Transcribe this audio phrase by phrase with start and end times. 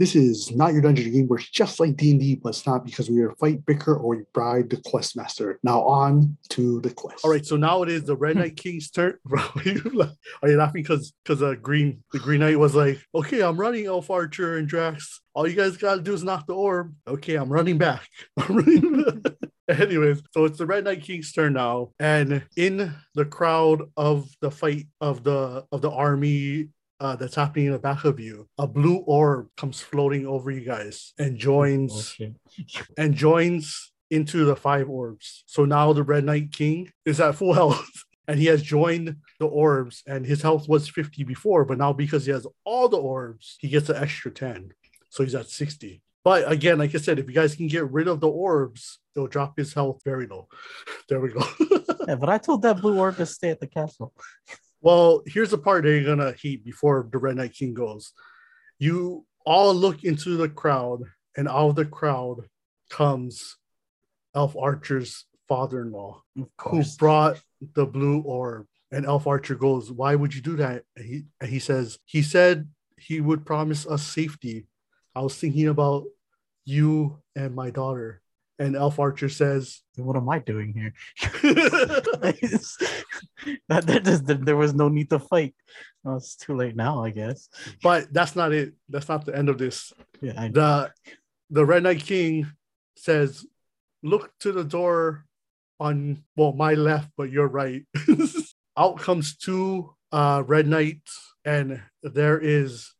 [0.00, 3.10] This is not your dungeon game where it's just like D&D, but it's not because
[3.10, 5.60] we are fight, bicker, or we bribe the quest master.
[5.62, 7.22] Now on to the quest.
[7.22, 9.18] All right, so now it is the Red Knight King's turn.
[9.30, 10.08] Are you,
[10.42, 13.84] are you laughing because because uh, Green the Green Knight was like, okay, I'm running
[13.84, 15.20] Elf Archer and Drax.
[15.34, 16.94] All you guys gotta do is knock the orb.
[17.06, 18.08] Okay, I'm running back.
[18.38, 19.34] I'm running back.
[19.68, 24.50] Anyways, so it's the Red Knight King's turn now, and in the crowd of the
[24.50, 26.70] fight of the of the army
[27.00, 30.60] uh, that's happening in the back of you, a blue orb comes floating over you
[30.64, 32.34] guys and joins Bullshit.
[32.98, 35.42] and joins into the five orbs.
[35.46, 37.88] So now the Red Knight King is at full health.
[38.28, 42.26] And he has joined the orbs, and his health was 50 before, but now because
[42.26, 44.70] he has all the orbs, he gets an extra 10.
[45.08, 46.00] So he's at 60.
[46.22, 49.26] But again, like I said, if you guys can get rid of the orbs, they'll
[49.26, 50.46] drop his health very low.
[51.08, 51.42] There we go.
[52.08, 54.12] Yeah, but I told that blue orb to stay at the castle.
[54.80, 58.12] Well, here's the part that you're gonna hate before the Red Knight King goes.
[58.78, 61.02] You all look into the crowd,
[61.36, 62.48] and out of the crowd
[62.88, 63.56] comes
[64.34, 67.42] Elf Archer's father-in-law, who brought
[67.74, 68.66] the blue orb.
[68.90, 72.22] And Elf Archer goes, "Why would you do that?" And he and he says, "He
[72.22, 74.66] said he would promise us safety.
[75.14, 76.04] I was thinking about
[76.64, 78.22] you and my daughter."
[78.60, 80.92] And Elf Archer says, What am I doing here?
[83.68, 85.54] that, that just, there was no need to fight.
[86.04, 87.48] Well, it's too late now, I guess.
[87.82, 88.74] "But that's not it.
[88.88, 90.92] That's not the end of this." Yeah, the
[91.50, 92.46] the red knight king
[92.96, 93.44] says
[94.02, 95.24] look to the door
[95.78, 97.84] on well my left but you're right
[98.76, 102.92] out comes two uh red knights and there is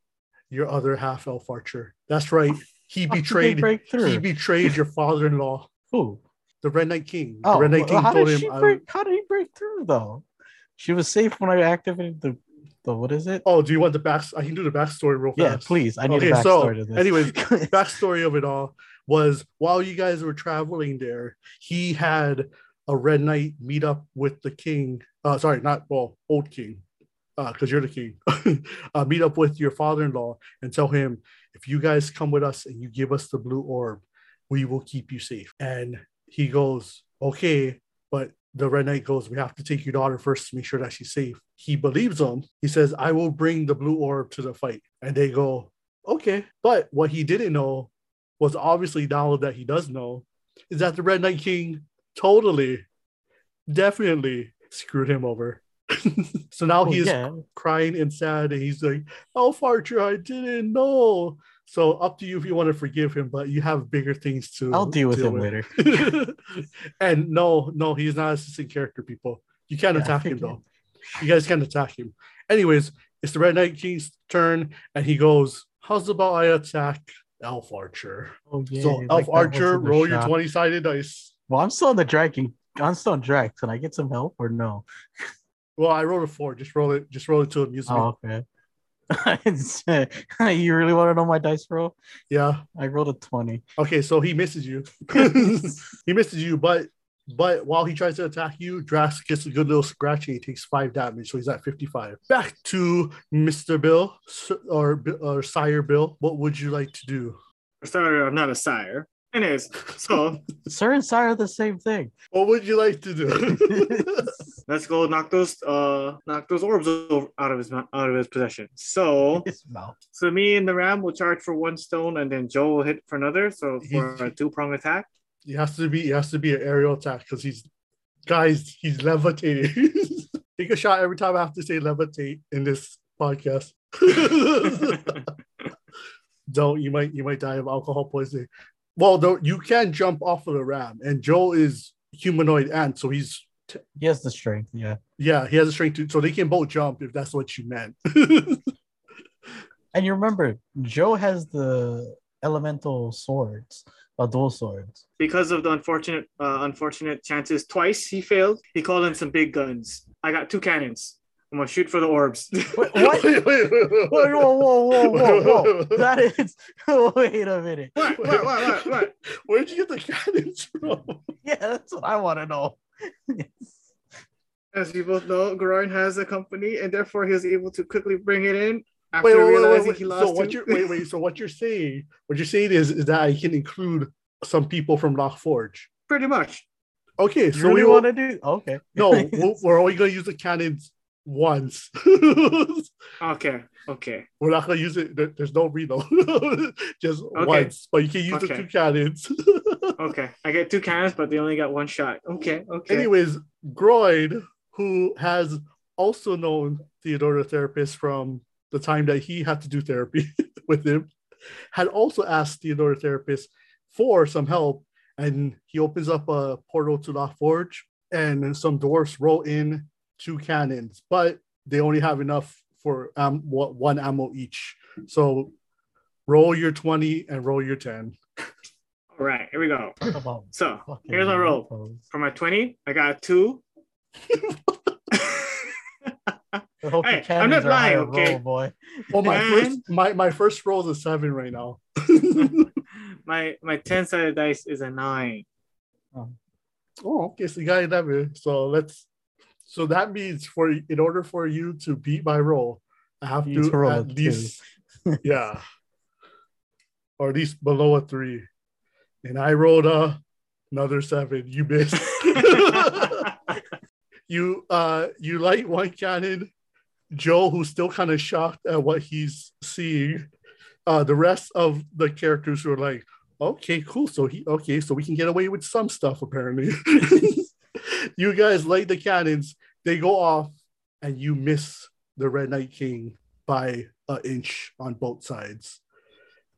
[0.48, 2.54] your other half elf archer that's right
[2.92, 3.80] he How did they betrayed
[4.12, 6.18] he betrayed your father-in-law Who?
[6.62, 8.60] the red knight king the Oh, red knight king how told did him she I-
[8.60, 8.80] break?
[8.88, 10.24] How did he break through though?
[10.76, 12.36] She was safe when I activated the
[12.84, 13.42] the what is it?
[13.46, 15.98] oh do you want the back i can do the backstory real yeah, fast please.
[15.98, 16.96] I need Okay, so, backstory to this.
[16.96, 17.32] anyways,
[17.78, 18.74] backstory of it all
[19.06, 22.48] was while you guys were traveling there, he had
[22.88, 25.02] a red knight meet up with the king.
[25.24, 26.78] Uh, sorry, not well, old king,
[27.36, 28.14] because you're the king.
[28.94, 31.18] uh, meet up with your father-in-law and tell him
[31.54, 34.00] if you guys come with us and you give us the blue orb,
[34.48, 35.52] we will keep you safe.
[35.58, 37.80] And he goes, okay,
[38.10, 40.80] but the red knight goes, we have to take your daughter first to make sure
[40.80, 41.38] that she's safe.
[41.56, 42.44] He believes him.
[42.60, 44.82] He says, I will bring the blue orb to the fight.
[45.02, 45.70] And they go,
[46.06, 46.46] okay.
[46.62, 47.90] But what he didn't know
[48.38, 50.24] was obviously now that he does know
[50.70, 51.82] is that the Red Knight King
[52.18, 52.86] totally,
[53.70, 55.62] definitely screwed him over.
[56.50, 57.30] so now oh, Well, he's yeah.
[57.54, 59.02] crying and sad, and he's like,
[59.36, 63.28] "Elf Archer, I didn't know." So up to you if you want to forgive him,
[63.28, 64.72] but you have bigger things to.
[64.74, 65.64] I'll deal with deal him later.
[67.00, 69.02] and no, no, he's not a assistant character.
[69.02, 70.62] People, you can't Yeah, attack him though.
[71.22, 72.14] You guys can't attack him.
[72.48, 72.92] Anyways,
[73.22, 77.00] it's the Red Knight King's turn, and he goes, "How's about I attack
[77.42, 78.82] Elf Archer?" Oh yeah.
[78.82, 81.34] so Elf Archer, roll your twenty-sided dice.
[81.48, 82.54] Well, I'm still on the dragon.
[82.80, 83.58] I'm still on Drax.
[83.60, 84.84] Can I get some help or no?
[85.76, 86.54] Well, I rolled a four.
[86.54, 87.10] Just roll it.
[87.10, 87.96] Just roll it to amuse me.
[87.96, 88.44] Oh, okay.
[90.54, 91.96] you really want to know my dice roll?
[92.28, 92.60] Yeah.
[92.78, 93.62] I rolled a 20.
[93.78, 94.84] Okay, so he misses you.
[96.06, 96.86] he misses you, but
[97.36, 100.40] but while he tries to attack you, Drax gets a good little scratch and He
[100.40, 102.16] takes five damage, so he's at 55.
[102.28, 103.80] Back to Mr.
[103.80, 106.16] Bill s- or, or Sire Bill.
[106.18, 107.36] What would you like to do?
[107.80, 109.06] For starter, I'm not a sire.
[109.32, 112.10] Anyways, so Sir and Sire are the same thing.
[112.32, 113.28] What would you like to do?
[114.68, 118.16] let's go knock those uh knock those orbs over, out of his mou- out of
[118.16, 118.68] his possession.
[118.74, 119.94] So His mouth.
[120.10, 123.04] so me and the ram will charge for one stone, and then Joe will hit
[123.06, 123.50] for another.
[123.52, 125.06] So for He- a two prong attack.
[125.44, 126.00] he has to be.
[126.02, 127.62] he has to be an aerial attack because he's,
[128.26, 128.76] guys.
[128.80, 129.92] He's levitating.
[130.58, 133.72] Take a shot every time I have to say levitate in this podcast.
[136.50, 138.48] Don't you might you might die of alcohol poisoning.
[139.00, 143.08] Well, though you can jump off of the ram, and Joe is humanoid ant, so
[143.08, 143.44] he's
[143.98, 144.70] He has the strength.
[144.72, 144.96] Yeah.
[145.18, 147.68] yeah he has the strength to so they can both jump if that's what you
[147.68, 147.96] meant.
[149.94, 153.84] And you remember, Joe has the elemental swords,
[154.18, 155.06] uh, dual swords.
[155.18, 158.60] Because of the unfortunate uh, unfortunate chances, twice he failed.
[158.74, 160.06] He called in some big guns.
[160.22, 161.16] I got two cannons.
[161.52, 162.48] I'm gonna shoot for the orbs.
[162.52, 162.94] Wait, what?
[163.24, 165.96] Wait, wait, wait, wait, Whoa, whoa, whoa, whoa, whoa, whoa.
[165.96, 166.56] That is.
[167.16, 167.90] Wait a minute.
[167.94, 169.14] what, what, what, what, what?
[169.46, 171.02] Where'd you get the cannons from?
[171.42, 172.76] Yeah, that's what I want to know.
[174.74, 178.16] As you both know, Groin has a company, and therefore he was able to quickly
[178.16, 180.26] bring it in after Wait, wait, wait, realizing wait, he lost.
[180.26, 181.08] So what you're wait, wait.
[181.08, 184.12] So what you're saying, what you're saying is, is that I can include
[184.44, 185.80] some people from Lockforge.
[186.08, 186.64] Pretty much.
[187.18, 188.38] Okay, so really we want to do?
[188.42, 188.78] Okay.
[188.94, 190.92] no, we're only going to use the cannons
[191.30, 191.90] once.
[193.22, 194.24] Okay, okay.
[194.40, 195.14] We're not gonna use it.
[195.14, 196.04] there- There's no reload.
[197.02, 197.44] Just Okay.
[197.44, 199.30] once, but you can use the two cannons.
[200.00, 202.20] Okay, I get two cannons, but they only got one shot.
[202.26, 202.94] Okay, okay.
[202.96, 203.36] Anyways,
[203.74, 205.58] Groin, who has
[205.98, 208.40] also known Theodore the therapist from
[208.72, 210.24] the time that he had to do therapy
[210.66, 211.10] with him,
[211.72, 213.50] had also asked Theodore the therapist
[213.90, 214.84] for some help.
[215.18, 219.84] And he opens up a portal to La Forge, and some dwarfs roll in
[220.20, 224.76] two cannons, but they only have enough for um, one one ammo each.
[225.06, 225.52] So
[226.26, 228.16] roll your 20 and roll your 10.
[228.38, 229.92] All right, here we go.
[230.50, 231.98] So here's my roll.
[232.10, 232.78] for my twenty.
[232.86, 233.62] I got a two.
[236.52, 238.30] I hope Hey, the I'm not lying, okay?
[238.32, 238.72] roll, boy.
[239.12, 241.78] Oh, my And- first my, my first roll is a seven right now.
[243.26, 245.44] my my ten sided dice is a nine.
[246.16, 246.30] Oh,
[247.04, 247.46] okay.
[247.46, 248.34] So you got 11.
[248.36, 249.06] So let's.
[249.70, 252.82] So that means for in order for you to beat my roll,
[253.22, 254.60] I have You to at least,
[255.22, 255.60] yeah,
[257.20, 258.42] or at least below a three.
[259.22, 260.20] And I rolled a
[260.72, 261.44] another seven.
[261.46, 261.94] You missed.
[264.28, 266.50] you uh you light one cannon.
[267.14, 270.26] Joe, who's still kind of shocked at what he's seeing.
[270.84, 273.04] Uh, the rest of the characters were like,
[273.40, 274.08] okay, cool.
[274.08, 276.72] So he okay, so we can get away with some stuff apparently.
[278.20, 280.52] you guys light the cannons, they go off,
[281.00, 285.80] and you miss the Red Knight King by an inch on both sides.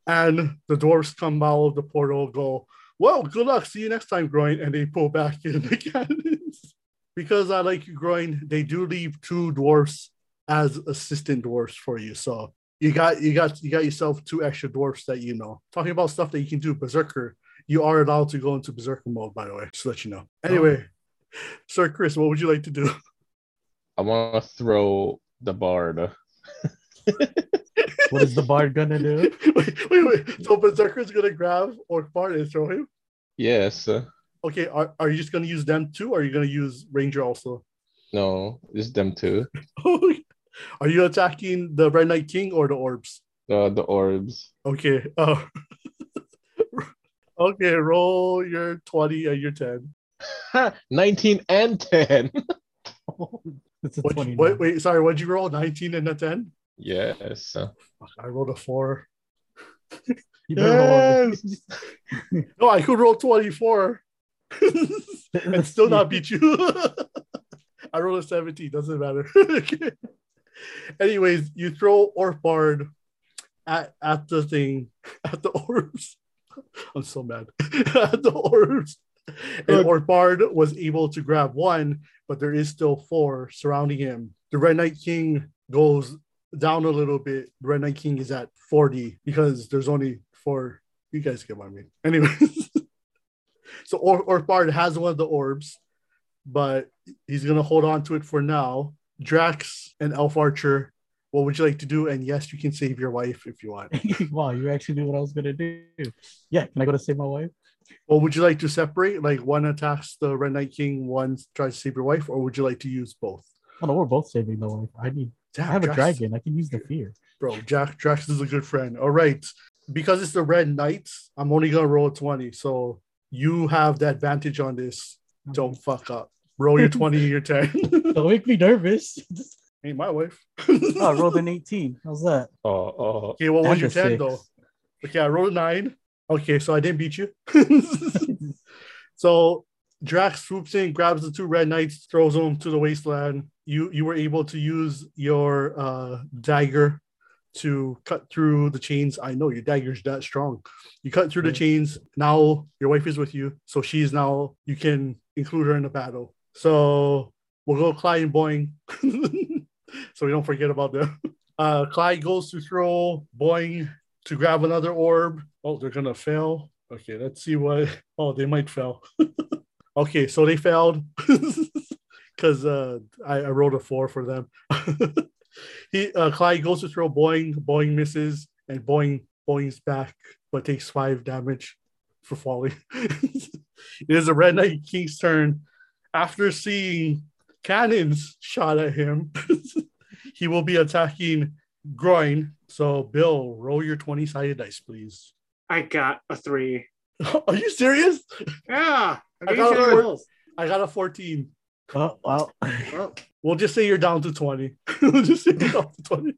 [0.07, 2.67] And the dwarves come out of the portal, go,
[2.99, 3.67] Well, good luck.
[3.67, 4.61] See you next time, Groin.
[4.61, 6.75] And they pull back in the cannons.
[7.15, 10.11] because I like you, Groin, they do leave two dwarfs
[10.49, 12.15] as assistant dwarfs for you.
[12.15, 15.61] So you got you got you got yourself two extra dwarfs that you know.
[15.73, 17.37] Talking about stuff that you can do, Berserker.
[17.69, 20.11] You are allowed to go into Berserker mode, by the way, just to let you
[20.11, 20.25] know.
[20.43, 20.87] Anyway, oh.
[21.69, 22.91] Sir Chris, what would you like to do?
[23.97, 26.11] I want to throw the bard.
[28.13, 29.33] What is the bard gonna do?
[29.57, 30.45] wait, wait, wait.
[30.45, 32.87] So Berserker's gonna grab Orc Bard and throw him?
[33.39, 33.89] Yes.
[33.89, 34.05] uh,
[34.45, 37.23] Okay, are, are you just gonna use them too, or are you gonna use Ranger
[37.23, 37.65] also?
[38.13, 39.47] No, it's them two.
[40.81, 43.23] are you attacking the Red Knight King or the orbs?
[43.49, 44.53] The the orbs.
[44.67, 45.07] Okay.
[45.17, 45.43] Uh,
[47.41, 49.95] okay, roll your 20 and your 10.
[50.91, 52.31] 19 and 10.
[53.85, 54.37] It's a What'd you- 29.
[54.37, 55.51] wait, wait, sorry, what'd you roll?
[55.51, 56.53] 19 and a 10?
[56.77, 57.57] yes.
[57.57, 59.09] I rolled a four.
[60.49, 61.61] You better roll Yes!
[62.61, 64.01] No, I could roll 24
[65.45, 66.57] and still not beat you.
[67.93, 69.27] I rolled a 17, doesn't matter.
[71.01, 72.89] Anyways, you throw Orc Bard
[73.67, 74.91] at, at the thing,
[75.25, 76.17] at the orbs.
[76.95, 77.47] I'm so mad.
[77.61, 78.99] at the orbs.
[79.69, 80.07] And Good.
[80.07, 84.35] Bard was able to grab one, but there is still four surrounding him.
[84.51, 86.17] The Red Knight King goes
[86.57, 87.51] down a little bit.
[87.61, 90.81] The Red Knight King is at 40 because there's only four.
[91.13, 91.91] You guys get what I mean.
[92.05, 92.71] Anyways.
[93.85, 95.79] so Or- Orc Bard has one of the orbs,
[96.45, 96.89] but
[97.27, 98.95] he's gonna hold on to it for now.
[99.23, 100.93] Drax and Elf Archer,
[101.31, 102.09] what would you like to do?
[102.09, 103.93] And yes, you can save your wife if you want.
[104.33, 105.83] wow, you actually knew what I was gonna do.
[106.51, 107.51] Yeah, can I go to save my wife?
[108.07, 109.23] Or would you like to separate?
[109.23, 112.57] Like one attacks the Red Knight King, one tries to save your wife, or would
[112.57, 113.45] you like to use both?
[113.81, 114.91] Oh no, we're both saving the wife.
[115.03, 115.31] I need.
[115.55, 116.35] Damn, I have a dragon.
[116.35, 117.13] I can use the fear.
[117.41, 117.57] bro.
[117.61, 118.97] Jack Drax is a good friend.
[118.99, 119.45] All right,
[119.93, 122.53] because it's the Red Knights, I'm only gonna roll a twenty.
[122.53, 125.19] So you have the advantage on this.
[125.51, 126.31] Don't fuck up.
[126.59, 127.71] Roll your twenty and your ten.
[128.15, 129.19] Don't make me nervous.
[129.85, 130.39] Ain't my wife.
[130.69, 131.99] oh, I rolled an 18.
[132.05, 132.51] How's that?
[132.65, 133.31] Oh, oh.
[133.33, 134.19] Okay, what was your a 10 six.
[134.21, 134.39] though?
[135.05, 135.97] Okay, I rolled a nine.
[136.33, 137.29] Okay, so I didn't beat you.
[139.17, 139.67] so
[140.03, 143.49] Drax swoops in, grabs the two red knights, throws them to the wasteland.
[143.67, 147.03] You you were able to use your uh, dagger
[147.57, 149.19] to cut through the chains.
[149.23, 150.65] I know your dagger's that strong.
[151.03, 151.99] You cut through the chains.
[152.17, 155.91] Now your wife is with you, so she's now you can include her in the
[155.91, 156.35] battle.
[156.55, 157.33] So
[157.67, 158.71] we'll go Clyde and Boeing,
[160.15, 161.21] so we don't forget about them.
[161.59, 163.89] Uh, Clyde goes to throw Boeing
[164.25, 165.43] to grab another orb.
[165.65, 166.71] Oh, they're gonna fail.
[166.93, 167.89] Okay, let's see what.
[168.19, 169.03] Oh, they might fail.
[169.97, 171.03] okay, so they failed
[172.37, 174.51] because uh, I, I rolled a four for them.
[175.93, 177.55] he uh, Clyde goes to throw Boeing.
[177.55, 180.15] Boeing misses, and Boeing Boeing's back,
[180.51, 181.77] but takes five damage
[182.23, 182.75] for falling.
[182.93, 183.61] it
[184.09, 185.63] is a Red Knight King's turn.
[186.15, 187.23] After seeing
[187.63, 189.33] cannons shot at him,
[190.35, 191.55] he will be attacking
[191.97, 192.53] groin.
[192.69, 195.33] So, Bill, roll your 20 sided dice, please.
[195.73, 196.85] I got a three.
[197.49, 198.23] Are you serious?
[198.69, 199.21] Yeah.
[199.41, 200.19] I got got a four.
[200.59, 201.49] I got a 14.
[201.95, 204.75] Oh, well, Well, We'll just say you're down to 20.
[205.03, 206.35] we'll just say you're down to 20.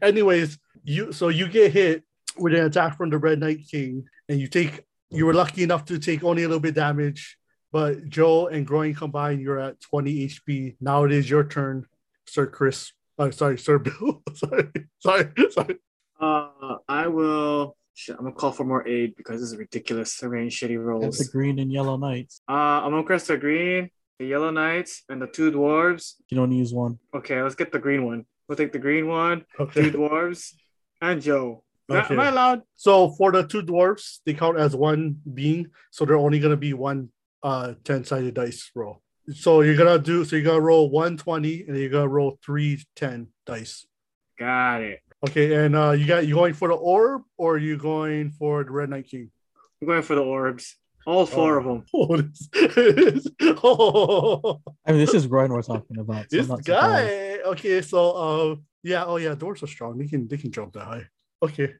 [0.00, 2.04] Anyways, you so you get hit
[2.38, 5.84] with an attack from the Red Knight King, and you take you were lucky enough
[5.86, 7.36] to take only a little bit damage,
[7.70, 10.76] but Joe and Groin combined, you're at 20 HP.
[10.80, 11.84] Now it is your turn,
[12.26, 12.92] Sir Chris.
[13.18, 14.22] Uh, sorry, Sir Bill.
[14.34, 14.70] sorry,
[15.00, 15.76] sorry, sorry.
[16.18, 17.76] Uh, I will.
[17.98, 20.22] Shit, I'm gonna call for more aid because this is ridiculous.
[20.22, 21.18] Arrange shitty That's rolls.
[21.18, 22.42] the green and yellow knights.
[22.46, 22.52] Uh,
[22.84, 23.88] I'm gonna press the green,
[24.18, 26.16] the yellow knights, and the two dwarves.
[26.28, 26.98] You don't use one.
[27.14, 28.26] Okay, let's get the green one.
[28.48, 29.90] We'll take the green one, two Okay.
[29.90, 30.52] dwarves,
[31.00, 31.64] and Joe.
[31.88, 32.62] Is that- Am I allowed?
[32.74, 36.74] So for the two dwarves, they count as one being, so they're only gonna be
[36.74, 37.10] one
[37.42, 39.00] uh 10-sided dice roll.
[39.32, 43.28] So you're gonna do so you're gonna roll 120 and you're gonna roll three 10
[43.46, 43.86] dice.
[44.38, 45.00] Got it.
[45.26, 48.62] Okay, and uh you got you going for the orb or are you going for
[48.64, 49.30] the Red Knight King?
[49.80, 50.76] I'm going for the orbs.
[51.06, 51.84] All four of them.
[51.94, 53.28] Oh, this,
[53.62, 56.30] oh, I mean, this is Groin we're talking about.
[56.30, 57.08] So this I'm not surprised.
[57.08, 57.38] guy.
[57.50, 59.98] Okay, so uh yeah, oh yeah, Doors are strong.
[59.98, 61.06] They can they can jump that high.
[61.42, 61.74] Okay.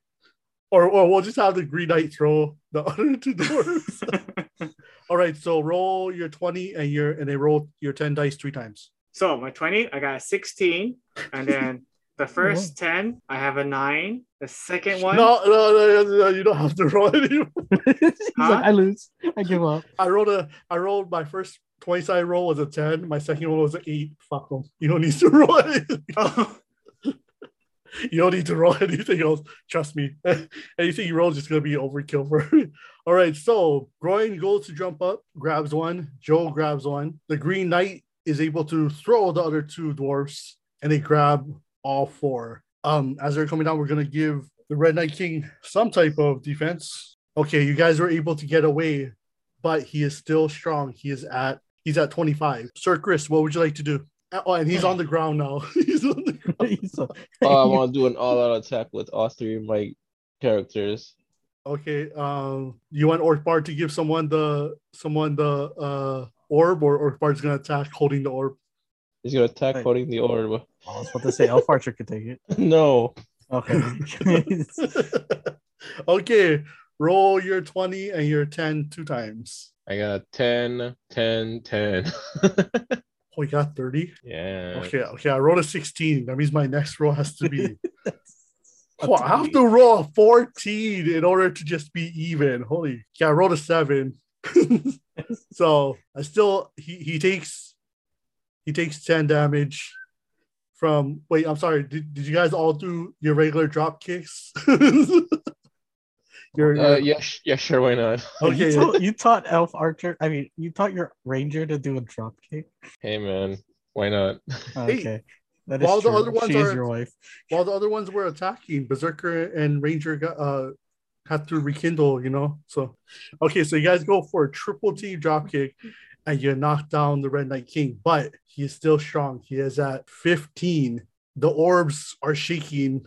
[0.70, 4.02] Or or we'll just have the green knight throw the other two doors.
[5.08, 8.50] All right, so roll your 20 and your and they roll your 10 dice three
[8.50, 8.90] times.
[9.12, 10.96] so my 20, I got a 16.
[11.32, 11.86] And then
[12.18, 14.22] the first 10, I have a 9.
[14.40, 17.48] The second one, No, no, no, no, no, you don't have to roll anymore.
[18.38, 18.50] Huh?
[18.50, 19.10] like, I lose.
[19.36, 19.84] I give up.
[19.98, 23.08] I rolled a I rolled my first 20 side roll was a 10.
[23.08, 24.12] My second one was an 8.
[24.28, 24.64] Fuck them.
[24.78, 26.04] You don't need to roll anything.
[28.10, 29.40] You don't need to roll anything else.
[29.70, 30.16] Trust me.
[30.78, 32.66] anything you roll is just gonna be overkill for me.
[33.06, 36.10] All right, so Groin goes to jump up, grabs one.
[36.20, 37.20] Joe grabs one.
[37.28, 41.46] The Green Knight is able to throw the other two dwarfs, and they grab
[41.86, 42.62] all four.
[42.82, 46.42] Um, as they're coming down, we're gonna give the Red Knight King some type of
[46.42, 47.16] defense.
[47.36, 49.12] Okay, you guys were able to get away,
[49.62, 50.92] but he is still strong.
[50.96, 52.70] He is at he's at 25.
[52.76, 54.06] Sir Chris, what would you like to do?
[54.44, 55.60] Oh, and he's on the ground now.
[55.74, 56.78] he's on the ground.
[56.80, 57.08] He's a-
[57.42, 59.92] Oh, I want to do an all-out attack with all three of my
[60.40, 61.14] characters.
[61.64, 62.10] Okay.
[62.12, 67.18] Um, you want Orc Bard to give someone the someone the uh orb, or Orc
[67.20, 68.54] Bard's gonna attack holding the orb.
[69.22, 70.62] He's gonna attack holding the orb.
[70.88, 72.40] I was about to say Elf Archer could take it.
[72.58, 73.14] No.
[73.50, 73.80] Okay.
[76.08, 76.64] okay.
[76.98, 79.72] Roll your 20 and your 10 two times.
[79.88, 82.12] I got a 10, 10, 10.
[83.38, 84.14] Oh, you got 30?
[84.24, 84.80] yeah.
[84.82, 85.28] Okay, okay.
[85.28, 86.24] I rolled a 16.
[86.24, 87.76] That means my next roll has to be.
[89.02, 92.62] Oh, I have to roll a 14 in order to just be even.
[92.62, 94.14] Holy yeah, I rolled a seven.
[95.52, 97.74] so I still he he takes
[98.64, 99.92] he takes 10 damage
[100.76, 101.82] from wait, I'm sorry.
[101.82, 104.52] Did, did you guys all do your regular drop kicks?
[106.56, 108.26] your, Uh, your- yeah, sh- yeah, sure, why not?
[108.42, 108.70] okay.
[108.70, 110.16] You, taught, you taught Elf Archer.
[110.20, 112.66] I mean, you taught your Ranger to do a drop kick.
[113.00, 113.58] Hey, man,
[113.92, 114.36] why not?
[114.76, 115.22] Okay.
[115.68, 116.18] That is while the true.
[116.18, 117.12] other ones she is are- your wife.
[117.48, 120.70] While the other ones were attacking, Berserker and Ranger got uh
[121.26, 122.60] had to rekindle, you know.
[122.68, 122.94] So
[123.42, 125.74] okay, so you guys go for a triple T drop kick
[126.26, 129.40] and you knock down the Red Knight King, but he is still strong.
[129.44, 131.02] He is at 15.
[131.36, 133.06] The orbs are shaking,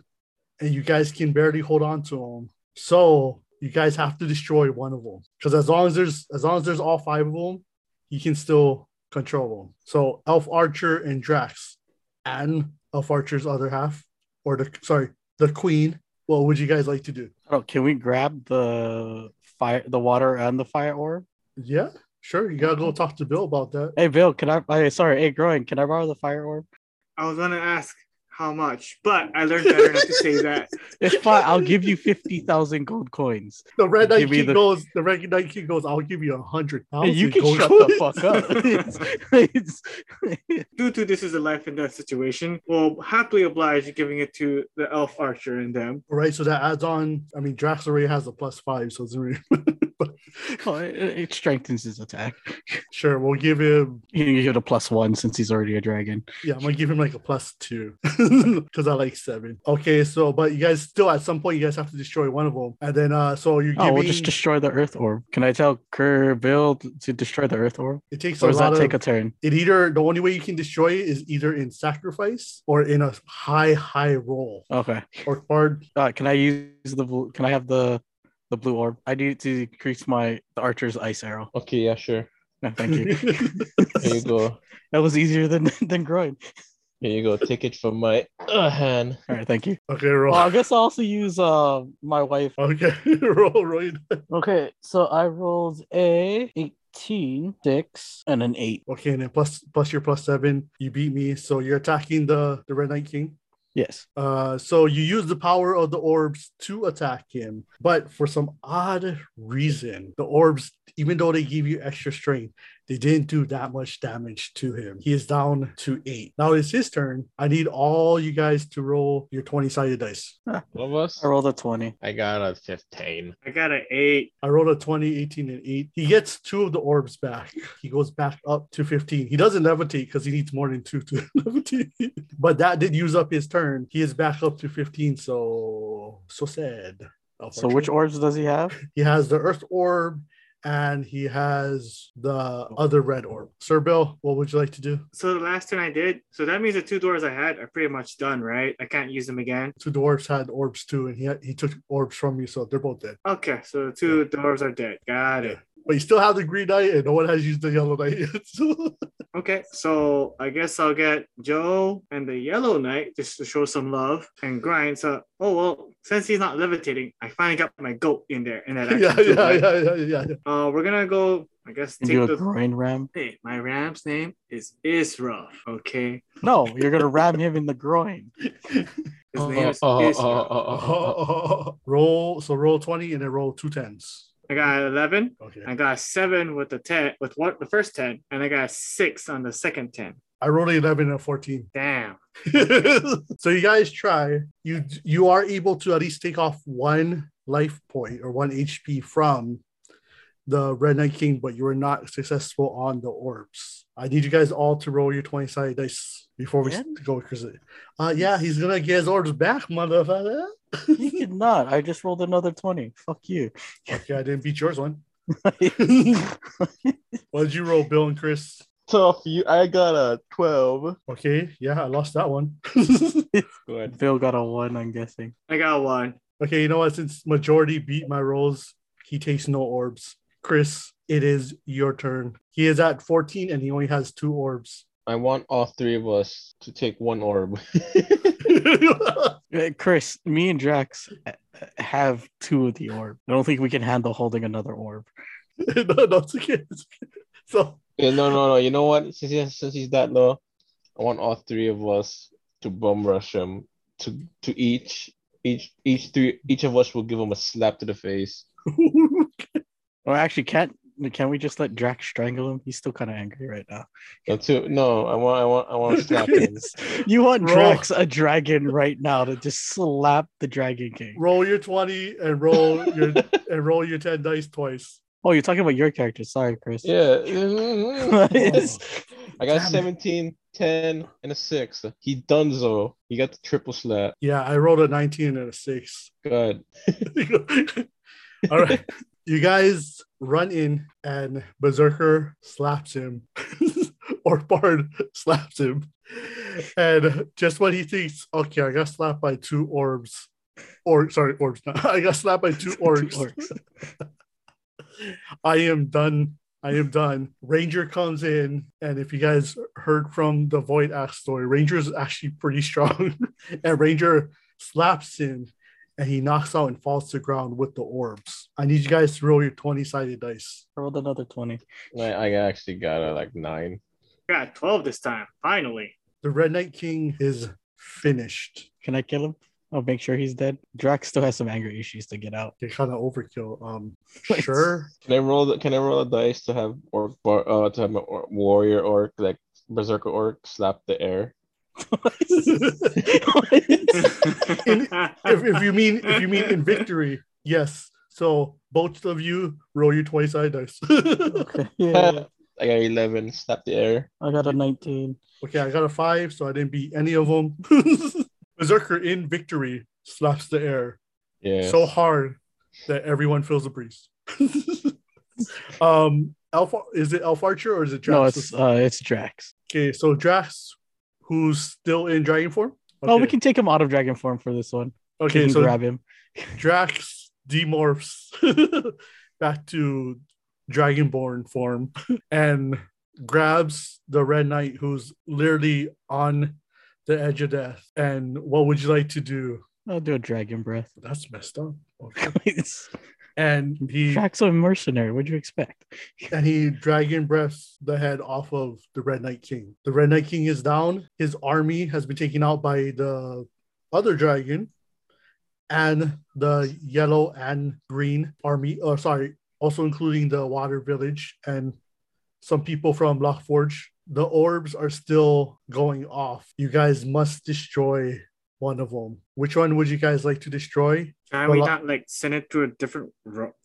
[0.60, 2.50] and you guys can barely hold on to him.
[2.74, 5.20] So you guys have to destroy one of them.
[5.38, 7.64] Because as long as there's as long as there's all five of them,
[8.08, 9.74] you can still control them.
[9.84, 11.76] So Elf Archer and Drax
[12.24, 14.02] and Elf Archer's other half,
[14.44, 16.00] or the sorry, the Queen.
[16.26, 17.30] What would you guys like to do?
[17.50, 21.26] Oh, can we grab the fire, the water, and the fire orb?
[21.56, 21.88] Yeah,
[22.20, 22.50] sure.
[22.50, 23.92] You gotta go talk to Bill about that.
[23.96, 24.62] Hey, Bill, can I?
[24.68, 25.64] I sorry, hey, growing.
[25.64, 26.66] Can I borrow the fire orb?
[27.16, 27.94] I was gonna ask
[28.28, 30.70] how much, but I learned better not to say that.
[31.00, 31.42] It's fine.
[31.44, 33.62] I'll give you fifty thousand gold coins.
[33.78, 34.84] The Red Knight King the- goes.
[34.94, 35.84] The Red Knight King goes.
[35.86, 37.16] I'll give you a hundred Hey, thousand.
[37.16, 38.50] you can gold shut coins." the fuck up.
[38.64, 38.98] It's-
[39.32, 39.82] it's-
[40.76, 44.64] Due to this is a life and death situation, we'll happily oblige giving it to
[44.76, 46.02] the elf archer and them.
[46.08, 47.24] right, so that adds on.
[47.36, 49.38] I mean, Drax already has a plus five, so it's really,
[50.66, 52.34] oh, it, it strengthens his attack.
[52.92, 53.18] sure.
[53.18, 54.02] We'll give him.
[54.12, 56.24] You can give it a plus one since he's already a dragon.
[56.44, 59.58] Yeah, I'm gonna give him like a plus two because I like seven.
[59.66, 62.46] Okay, so but you guys still at some point you guys have to destroy one
[62.46, 65.22] of them, and then uh, so you're Oh, we'll just destroy the Earth Orb.
[65.32, 68.58] Can I tell Kerr Bill to destroy the Earth Orb, it takes or a does
[68.58, 68.78] that of.
[68.78, 69.32] take a turn?
[69.42, 73.02] it either the only way you can destroy it is either in sacrifice or in
[73.02, 75.02] a high high roll Okay.
[75.26, 75.84] or bard.
[75.96, 77.30] Uh, can I use the?
[77.34, 78.00] Can I have the
[78.50, 78.98] the blue orb?
[79.06, 81.50] I need to increase my the archer's ice arrow.
[81.54, 82.28] Okay, yeah, sure.
[82.62, 83.14] No, thank you.
[84.02, 84.58] Here you go.
[84.92, 86.36] that was easier than than groin.
[87.00, 87.36] Here you go.
[87.38, 89.16] Take it from my uh, hand.
[89.28, 89.78] All right, thank you.
[89.88, 90.32] okay, roll.
[90.32, 92.52] Well, I guess I'll also use uh my wife.
[92.58, 92.92] Okay,
[93.22, 93.92] roll, roll.
[94.32, 98.84] Okay, so I rolled a eight, 19, 6, and an 8.
[98.90, 101.34] Okay, and then plus plus your plus seven, you beat me.
[101.34, 103.36] So you're attacking the the Red Knight King.
[103.74, 104.06] Yes.
[104.16, 108.50] Uh, so you use the power of the orbs to attack him, but for some
[108.62, 112.52] odd reason, the orbs, even though they give you extra strength,
[112.90, 114.98] they didn't do that much damage to him.
[115.00, 116.34] He is down to eight.
[116.36, 117.26] Now it's his turn.
[117.38, 120.40] I need all you guys to roll your 20 sided dice.
[120.72, 121.24] What of us?
[121.24, 121.94] I rolled a 20.
[122.02, 123.36] I got a 15.
[123.46, 124.32] I got an eight.
[124.42, 125.90] I rolled a 20, 18, and 8.
[125.94, 127.54] He gets two of the orbs back.
[127.80, 129.28] He goes back up to 15.
[129.28, 131.92] He doesn't levitate because he needs more than two to levitate.
[132.40, 133.86] but that did use up his turn.
[133.88, 135.16] He is back up to 15.
[135.16, 136.98] So, so sad.
[137.52, 138.76] So which orbs does he have?
[138.96, 140.20] He has the Earth Orb
[140.64, 142.32] and he has the
[142.76, 143.50] other red orb.
[143.60, 145.00] Sir Bill, what would you like to do?
[145.12, 147.66] So the last turn I did, so that means the two doors I had are
[147.68, 148.76] pretty much done, right?
[148.80, 149.72] I can't use them again.
[149.78, 152.78] Two dwarves had orbs too, and he had, he took orbs from you, so they're
[152.78, 153.16] both dead.
[153.26, 154.98] Okay, so the two doors are dead.
[155.06, 155.58] Got it.
[155.90, 158.16] But you still have the green knight, and no one has used the yellow knight
[158.16, 158.28] yet.
[158.46, 158.96] So
[159.34, 163.90] Okay, so I guess I'll get Joe and the Yellow Knight just to show some
[163.90, 165.00] love and grind.
[165.00, 168.76] So, oh well, since he's not levitating, I finally got my goat in there in
[168.76, 169.00] that action.
[169.02, 169.60] yeah, too, yeah, right?
[169.60, 170.34] yeah, yeah, yeah, yeah.
[170.46, 171.48] Uh, we're gonna go.
[171.66, 172.36] I guess You take do a the.
[172.36, 173.08] groin ram?
[173.12, 175.48] Hey, my ram's name is Israf.
[175.66, 178.30] Okay, No, you're gonna ram him in the groin.
[178.38, 178.86] his
[179.34, 180.14] name is Israf.
[180.20, 181.78] oh.
[181.84, 184.29] roll so roll 20 and then roll two tens.
[184.50, 185.36] I got eleven.
[185.40, 185.62] Okay.
[185.64, 189.28] I got seven with the ten with what the first ten, and I got six
[189.28, 190.16] on the second ten.
[190.42, 191.70] I rolled 11 and 14.
[191.74, 192.16] Damn.
[193.38, 194.40] so you guys try.
[194.64, 199.04] You you are able to at least take off one life point or one HP
[199.04, 199.60] from
[200.50, 203.86] the Red Knight King, but you were not successful on the orbs.
[203.96, 206.94] I need you guys all to roll your 20 sided dice before we Again?
[207.04, 207.44] go because
[207.98, 210.46] uh yeah, he's gonna get his orbs back, motherfucker.
[210.86, 211.72] he did not.
[211.72, 212.92] I just rolled another 20.
[213.06, 213.50] Fuck you.
[213.90, 215.02] okay, I didn't beat yours one.
[217.30, 218.60] What did you roll, Bill and Chris?
[218.88, 219.22] Tough.
[219.24, 219.44] You.
[219.46, 220.96] I got a 12.
[221.12, 222.56] Okay, yeah, I lost that one.
[222.74, 223.96] Go ahead.
[223.98, 225.34] Bill got a 1, I'm guessing.
[225.48, 226.14] I got one.
[226.42, 226.94] okay, you know what?
[226.96, 228.74] Since majority beat my rolls,
[229.06, 230.16] he takes no orbs.
[230.42, 232.36] Chris, it is your turn.
[232.50, 234.86] He is at 14 and he only has two orbs.
[235.06, 237.58] I want all three of us to take one orb.
[239.52, 241.32] Uh, Chris, me and Drax uh,
[241.76, 243.18] have two of the orb.
[243.28, 245.06] I don't think we can handle holding another orb.
[245.58, 246.62] no, no, it's okay.
[246.70, 247.12] It's okay.
[247.46, 248.56] So Yeah, no, no, no.
[248.56, 249.12] You know what?
[249.12, 250.40] Since he's, since he's that low,
[250.98, 253.66] I want all three of us to bum rush him.
[254.00, 255.10] To to each
[255.42, 258.44] each each three each of us will give him a slap to the face.
[260.04, 260.76] Or actually, can't
[261.12, 262.60] can we just let Drax strangle him?
[262.64, 263.86] He's still kind of angry right now.
[264.28, 266.56] No, to, no, I want I want I want to slap him.
[267.06, 267.54] You want Roll.
[267.54, 271.14] Drax, a dragon, right now to just slap the Dragon King.
[271.18, 273.14] roll your 20 and roll your
[273.50, 275.00] and roll your 10 dice twice.
[275.24, 276.24] Oh, you're talking about your character.
[276.24, 276.84] Sorry, Chris.
[276.84, 277.18] Yeah.
[277.24, 278.78] It's-
[279.40, 281.84] I got Damn 17, 10, and a 6.
[282.00, 282.92] He donezo.
[283.08, 284.12] He got the triple slap.
[284.20, 286.10] Yeah, I rolled a 19 and a 6.
[286.24, 286.62] Good.
[288.50, 288.84] All right.
[289.30, 293.22] You guys run in and Berserker slaps him.
[294.24, 295.84] or Bard slaps him.
[296.76, 300.26] And just when he thinks, okay, I got slapped by two orbs.
[300.84, 301.62] Or sorry, orbs.
[301.64, 303.14] not- I got slapped by two Two orcs.
[303.14, 304.08] orcs.
[305.44, 306.34] I am done.
[306.64, 307.28] I am done.
[307.40, 311.92] Ranger comes in, and if you guys heard from the Void Axe story, Ranger is
[311.92, 313.16] actually pretty strong.
[313.62, 315.46] and Ranger slaps him,
[316.00, 318.48] and he knocks out and falls to the ground with the orbs.
[318.56, 320.66] I need you guys to roll your 20 sided dice.
[320.74, 321.60] I rolled another 20.
[321.98, 323.78] I, I actually got a like 9.
[324.26, 325.26] Got twelve this time.
[325.42, 325.92] Finally.
[326.22, 328.70] The Red Knight King is finished.
[328.82, 329.34] Can I kill him?
[329.72, 330.56] I'll make sure he's dead.
[330.76, 332.54] Drax still has some anger issues to get out.
[332.60, 333.60] They kind of overkill.
[333.60, 333.96] Um,
[334.38, 334.86] sure.
[335.04, 337.80] Can I roll the Can I roll a dice to have orc bar, uh to
[337.80, 339.36] have my or, warrior orc like
[339.68, 341.34] berserker orc slap the air?
[344.66, 344.88] In-
[345.24, 347.90] if, if you mean if you mean in victory, yes.
[348.08, 350.78] So both of you roll your 20 sided dice.
[350.90, 351.68] okay.
[351.78, 352.24] Yeah,
[352.60, 353.32] I got eleven.
[353.32, 354.10] Slap the air.
[354.20, 355.16] I got a 19.
[355.44, 357.56] Okay, I got a five, so I didn't beat any of them.
[358.58, 360.98] Berserker in victory slaps the air
[361.40, 361.70] Yeah.
[361.70, 362.36] so hard
[362.88, 364.08] that everyone feels the breeze.
[365.80, 368.18] um, Elf is it Elf Archer or is it Drax?
[368.20, 369.54] No, it's uh, it's Drax.
[369.72, 369.92] okay.
[369.92, 370.76] So Drax,
[371.30, 372.72] who's still in dragon form.
[373.02, 374.92] Oh, we can take him out of dragon form for this one.
[375.20, 376.00] Okay, so grab him.
[376.56, 378.32] Drax demorphs
[379.40, 380.20] back to
[380.70, 381.92] dragonborn form
[382.30, 382.78] and
[383.24, 386.56] grabs the Red Knight, who's literally on
[387.06, 387.88] the edge of death.
[387.96, 389.64] And what would you like to do?
[389.88, 390.90] I'll do a dragon breath.
[391.00, 391.74] That's messed up.
[392.02, 392.62] Okay.
[393.40, 395.10] And he Jack's a mercenary.
[395.10, 395.86] What'd you expect?
[396.32, 399.76] and he dragon breaths the head off of the Red Knight King.
[399.86, 401.08] The Red Knight King is down.
[401.16, 403.48] His army has been taken out by the
[403.94, 404.68] other dragon,
[405.70, 408.78] and the yellow and green army.
[408.82, 411.72] Oh, sorry, also including the Water Village and
[412.40, 413.84] some people from Lockforge.
[414.06, 416.52] The orbs are still going off.
[416.58, 418.20] You guys must destroy
[418.60, 419.18] one of them.
[419.34, 421.12] Which one would you guys like to destroy?
[421.32, 423.10] Can we uh, not like send it to a different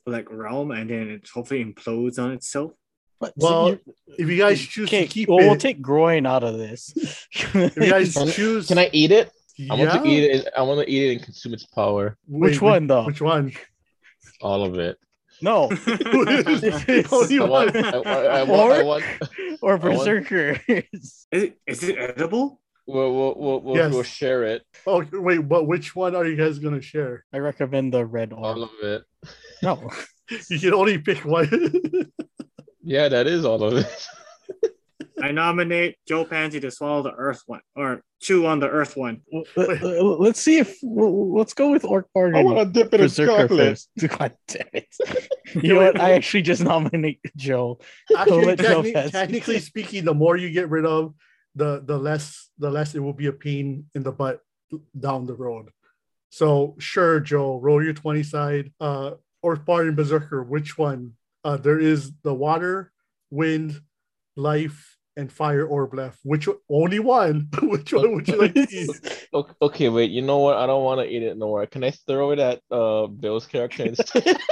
[0.07, 2.71] like realm and then it hopefully implodes on itself?
[3.19, 3.79] But Well, you-
[4.17, 6.91] If you guys choose okay, to keep well, it, we'll take groin out of this.
[7.31, 9.31] if you guys Can- choose, Can I eat it?
[9.69, 10.47] I want to eat it.
[10.57, 12.17] I want to eat it and consume its power.
[12.27, 13.05] Which Wait, one, though?
[13.05, 13.53] Which one?
[14.41, 14.97] All of it.
[15.41, 15.79] no, Only
[17.39, 17.49] I one.
[17.49, 17.89] want, I,
[18.39, 19.03] I, want, I want,
[19.61, 20.59] or want- berserkers.
[20.67, 22.59] Is it is it edible?
[22.87, 23.93] We'll, we'll, we'll, we'll, Yes.
[23.93, 24.63] we'll share it.
[24.87, 27.25] Oh wait, but which one are you guys gonna share?
[27.33, 28.43] I recommend the red one.
[28.43, 29.03] All of it.
[29.63, 29.89] No,
[30.49, 31.49] You can only pick one.
[32.83, 34.07] Yeah, that is all of it.
[35.21, 39.21] I nominate Joe Pansy to swallow the earth one or chew on the earth one.
[39.55, 42.39] Let- let- let's see if let's go with orc bargain.
[42.39, 43.79] I want to dip it in Berserker chocolate.
[43.79, 43.89] first.
[44.19, 44.87] God damn it!
[45.55, 45.99] You know what?
[46.01, 47.79] I actually just nominate Joe.
[48.15, 49.11] Actually, let Joe techni- pass.
[49.11, 51.13] technically speaking, the more you get rid of,
[51.55, 54.41] the the less the less it will be a pain in the butt
[54.97, 55.69] down the road.
[56.29, 58.71] So sure, Joe, roll your twenty side.
[58.79, 61.13] Uh, or Spartan Berserker, which one?
[61.43, 62.91] Uh, there is the water,
[63.29, 63.79] wind,
[64.35, 66.19] life, and fire orb left.
[66.23, 67.49] Which only one?
[67.61, 68.89] which one would you like to eat?
[69.35, 70.11] Okay, okay, wait.
[70.11, 70.55] You know what?
[70.57, 71.65] I don't want to eat it no more.
[71.67, 74.37] Can I throw it at uh Bill's character instead?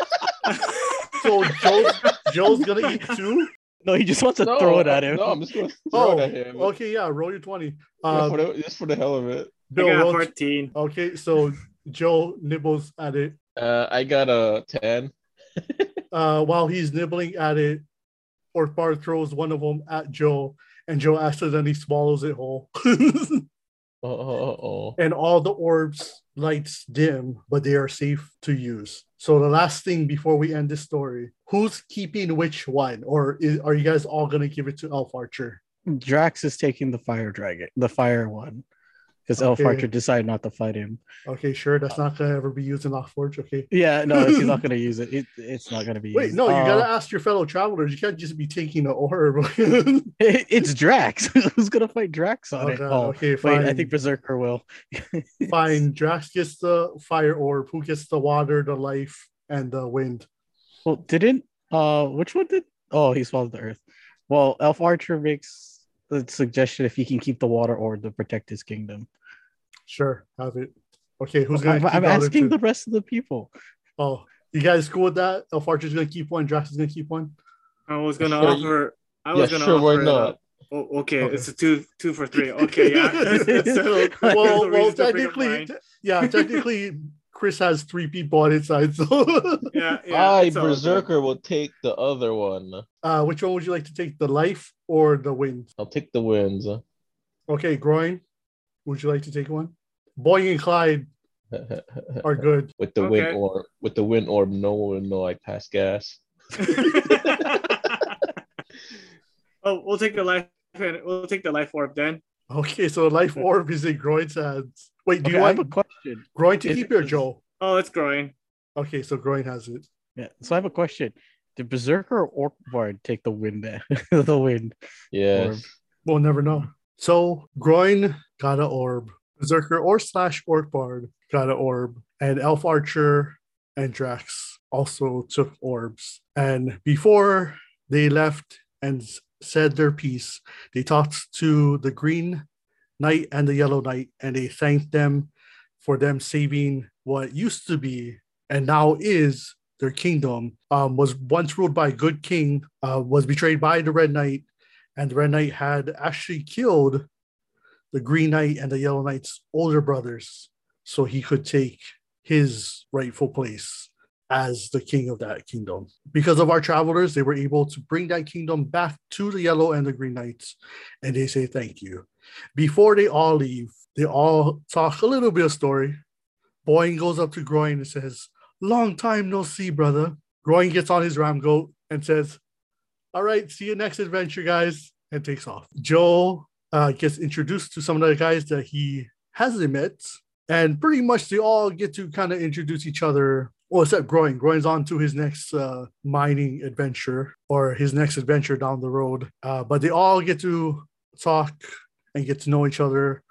[1.24, 1.90] So Joe,
[2.34, 3.48] Joe's gonna eat two.
[3.86, 5.18] No, he just wants to no, throw it at him.
[5.18, 6.62] No, I'm just gonna throw Oh, it at him.
[6.62, 7.08] okay, yeah.
[7.12, 7.76] Roll your twenty.
[8.04, 9.50] Yeah, Uh, for the, just for the hell of it.
[9.72, 10.72] Bill, I got roll 14.
[10.76, 11.52] Okay, so
[11.90, 13.34] Joe nibbles at it.
[13.58, 15.12] Uh, I got a ten.
[16.12, 17.82] Uh, while he's nibbling at it,
[18.54, 20.56] Orc Bard throws one of them at Joe,
[20.88, 22.70] and Joe accidentally swallows it whole.
[22.86, 23.42] Oh,
[24.04, 29.06] oh, oh, and all the orbs lights dim, but they are safe to use.
[29.24, 33.58] So the last thing before we end this story, who's keeping which one, or is,
[33.62, 35.62] are you guys all gonna give it to Elf Archer?
[35.98, 38.66] Drax is taking the fire dragon, the fire one,
[39.26, 39.68] because Elf Okay.
[39.68, 41.00] Archer decided not to fight him.
[41.28, 43.40] Okay, sure, that's not gonna ever be used in Lockforge.
[43.40, 43.66] Okay.
[43.72, 45.14] Yeah, no, he's not gonna use it.
[45.14, 46.14] it it's not gonna be.
[46.14, 46.36] Wait, used.
[46.38, 47.92] no, you Uh, gotta ask your fellow travelers.
[47.92, 49.46] You can't just be taking the orb.
[49.58, 51.28] it- it's Drax.
[51.56, 52.82] Who's gonna fight Drax on it?
[52.82, 53.66] Oh, okay, wait, fine.
[53.66, 54.64] I think Berserker will.
[55.50, 55.94] Fine.
[55.94, 57.70] Drax gets the fire orb.
[57.72, 60.26] Who gets the water, the life, and the wind?
[60.86, 62.64] Well, didn't uh, which one did?
[62.92, 63.80] Oh, he swallowed the earth.
[64.30, 65.73] Well, Elf Archer makes
[66.14, 69.08] the suggestion if he can keep the water orb to protect his kingdom.
[69.86, 70.72] Sure, have it.
[71.22, 71.76] Okay, who's gonna?
[71.76, 72.50] I'm, keep I'm asking two?
[72.50, 73.52] the rest of the people.
[73.98, 75.46] Oh, you guys cool with that?
[75.52, 76.46] Elf Archer's gonna keep one.
[76.46, 77.32] Drax is gonna keep one.
[77.88, 78.96] I was gonna Sure, offer.
[79.26, 79.84] I Yeah, was gonna sure, offer.
[79.98, 80.40] why not?
[80.72, 81.36] Oh, okay, Okay.
[81.36, 82.52] it's a two two for three.
[82.52, 83.12] Okay, yeah.
[83.66, 86.98] So, Well, well, reason to bring up technically, t- yeah, technically,
[87.34, 88.96] Chris has three people on his side.
[88.96, 89.06] So,
[89.74, 90.32] yeah, yeah.
[90.32, 90.70] I it's all good.
[90.76, 92.72] Berserker will take the other one.
[93.02, 94.18] uh, which one would you like to take?
[94.18, 95.70] The life or the wind?
[95.78, 96.68] I'll take the wins.
[97.50, 98.22] Okay, groin.
[98.86, 99.70] Would you like to take one?
[100.16, 101.08] Boy and Clyde
[102.24, 102.72] are good.
[102.78, 103.10] with the Okay.
[103.10, 106.20] wind orb, with the wind orb, no one will know I pass gas.
[109.64, 110.48] oh, we'll take the life.
[110.78, 112.22] We'll take the life orb then.
[112.52, 114.92] Okay, so life orb is in groin's hands.
[115.06, 116.26] Wait, do Okay, you I have a question.
[116.36, 117.42] groin to Is- keep your is- Joe?
[117.62, 118.34] Oh, it's growing.
[118.76, 119.86] Okay, so groin has it.
[120.16, 121.14] Yeah, so I have a question.
[121.56, 123.64] Did Berserker or Orc Bard take the wind?
[124.12, 124.74] the wind.
[125.12, 125.64] Yes.
[126.06, 126.66] We'll never know.
[126.98, 129.10] So groin got an orb.
[129.38, 132.02] Berserker or slash orc bard got an orb.
[132.20, 133.36] And Elf Archer
[133.78, 136.22] and Drax also took orbs.
[136.36, 137.56] And before
[137.90, 139.04] they left and
[139.42, 140.42] said their piece,
[140.74, 142.46] they talked to the Green
[143.00, 145.30] Knight and the Yellow Knight, and they thanked them
[145.80, 148.18] for them saving what used to be
[148.50, 150.58] and now is their kingdom.
[150.70, 154.44] Um, was once ruled by a good king, uh, was betrayed by the Red Knight,
[154.96, 157.06] and the Red Knight had actually killed
[157.92, 160.50] the Green Knight and the Yellow Knight's older brothers
[160.84, 161.80] so he could take
[162.22, 163.90] his rightful place
[164.30, 165.88] as the king of that kingdom.
[166.12, 169.74] Because of our travelers, they were able to bring that kingdom back to the Yellow
[169.74, 170.56] and the Green Knights,
[171.04, 172.06] and they say thank you.
[172.56, 175.96] Before they all leave, they all talk a little bit of story.
[176.68, 178.30] Boing goes up to Groin and says,
[178.62, 180.16] Long time no see, brother.
[180.44, 182.40] Groin gets on his ram goat and says,
[183.14, 185.68] all right, see you next adventure, guys, and takes off.
[185.80, 189.94] Joel uh, gets introduced to some of the guys that he hasn't met,
[190.50, 194.38] and pretty much they all get to kind of introduce each other well, except Groin.
[194.38, 199.32] Groin's on to his next uh, mining adventure or his next adventure down the road.
[199.42, 200.84] Uh, but they all get to
[201.20, 201.52] talk
[202.14, 203.24] and get to know each other.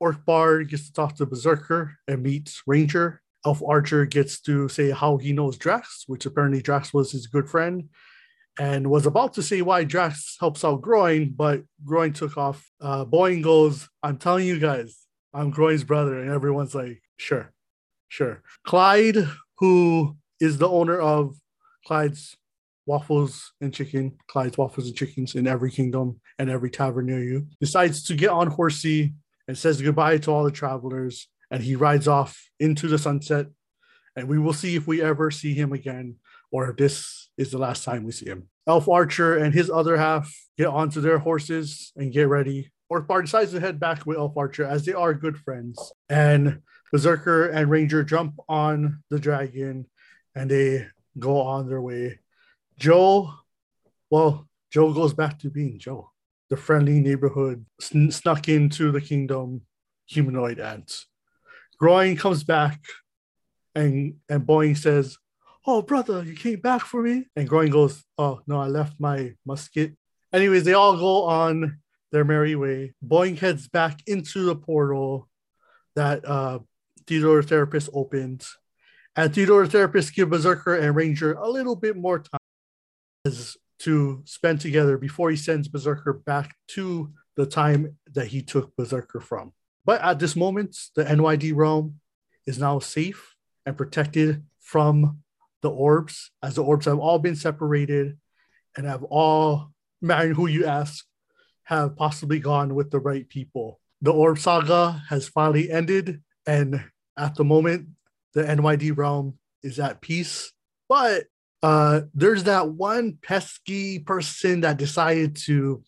[0.00, 3.22] Orc Bard gets to talk to Berserker and meets Ranger.
[3.46, 7.48] Elf Archer gets to say how he knows Drax, which apparently Drax was his good
[7.48, 7.88] friend,
[8.58, 12.68] and was about to say why Drax helps out Groin, but Groin took off.
[12.80, 16.18] Uh, Boing goes, I'm telling you guys, I'm Groin's brother.
[16.18, 17.52] And everyone's like, sure,
[18.08, 18.42] sure.
[18.66, 21.36] Clyde, who is the owner of
[21.86, 22.36] Clyde's
[22.86, 27.46] Waffles and Chicken, Clyde's Waffles and Chickens in every kingdom and every tavern near you,
[27.60, 29.14] decides to get on Horsey
[29.48, 31.28] and says goodbye to all the travelers.
[31.50, 33.46] And he rides off into the sunset.
[34.16, 36.16] And we will see if we ever see him again
[36.50, 38.48] or if this is the last time we see him.
[38.66, 42.70] Elf Archer and his other half get onto their horses and get ready.
[42.88, 45.92] Orc Bard decides to head back with Elf Archer as they are good friends.
[46.08, 46.60] And
[46.92, 49.86] Berserker and Ranger jump on the dragon
[50.34, 50.86] and they
[51.18, 52.20] go on their way.
[52.78, 53.32] Joe,
[54.10, 56.10] well, Joe goes back to being Joe,
[56.50, 59.62] the friendly neighborhood sn- snuck into the kingdom
[60.06, 61.04] humanoid ant.
[61.78, 62.80] Groin comes back
[63.74, 65.16] and and Boing says,
[65.66, 67.26] Oh brother, you came back for me?
[67.36, 69.96] And Groin goes, Oh no, I left my musket.
[70.32, 71.78] Anyways, they all go on
[72.14, 72.94] their merry way.
[73.04, 75.28] Boing heads back into the portal
[75.96, 76.60] that uh
[77.06, 78.46] Theodore Therapist opened.
[79.16, 83.34] And Theodore Therapist give Berserker and Ranger a little bit more time
[83.80, 89.20] to spend together before he sends Berserker back to the time that he took Berserker
[89.20, 89.52] from.
[89.84, 92.00] But at this moment, the NYD realm
[92.46, 93.34] is now safe
[93.66, 95.18] and protected from
[95.62, 98.18] the orbs, as the orbs have all been separated
[98.76, 101.04] and have all, matter who you ask,
[101.64, 103.80] have possibly gone with the right people.
[104.02, 106.84] The orb saga has finally ended, and
[107.18, 107.88] at the moment,
[108.34, 110.52] the NYD realm is at peace.
[110.88, 111.24] But
[111.62, 115.82] uh, there's that one pesky person that decided to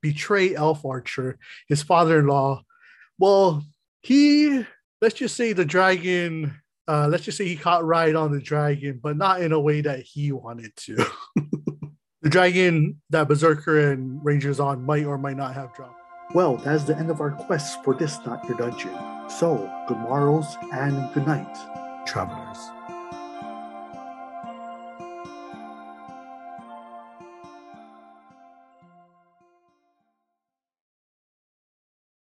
[0.00, 2.62] betray Elf Archer, his father in law.
[3.18, 3.64] Well,
[4.00, 4.64] he,
[5.02, 6.54] let's just say the dragon,
[6.86, 9.80] uh, let's just say he caught ride on the dragon, but not in a way
[9.80, 11.04] that he wanted to.
[12.22, 15.94] the dragon that Berserker and Rangers on might or might not have dropped.
[16.34, 18.94] Well, that's the end of our quest for this Not Your Dungeon.
[19.30, 21.56] So, good morrows and good night,
[22.06, 22.77] travelers.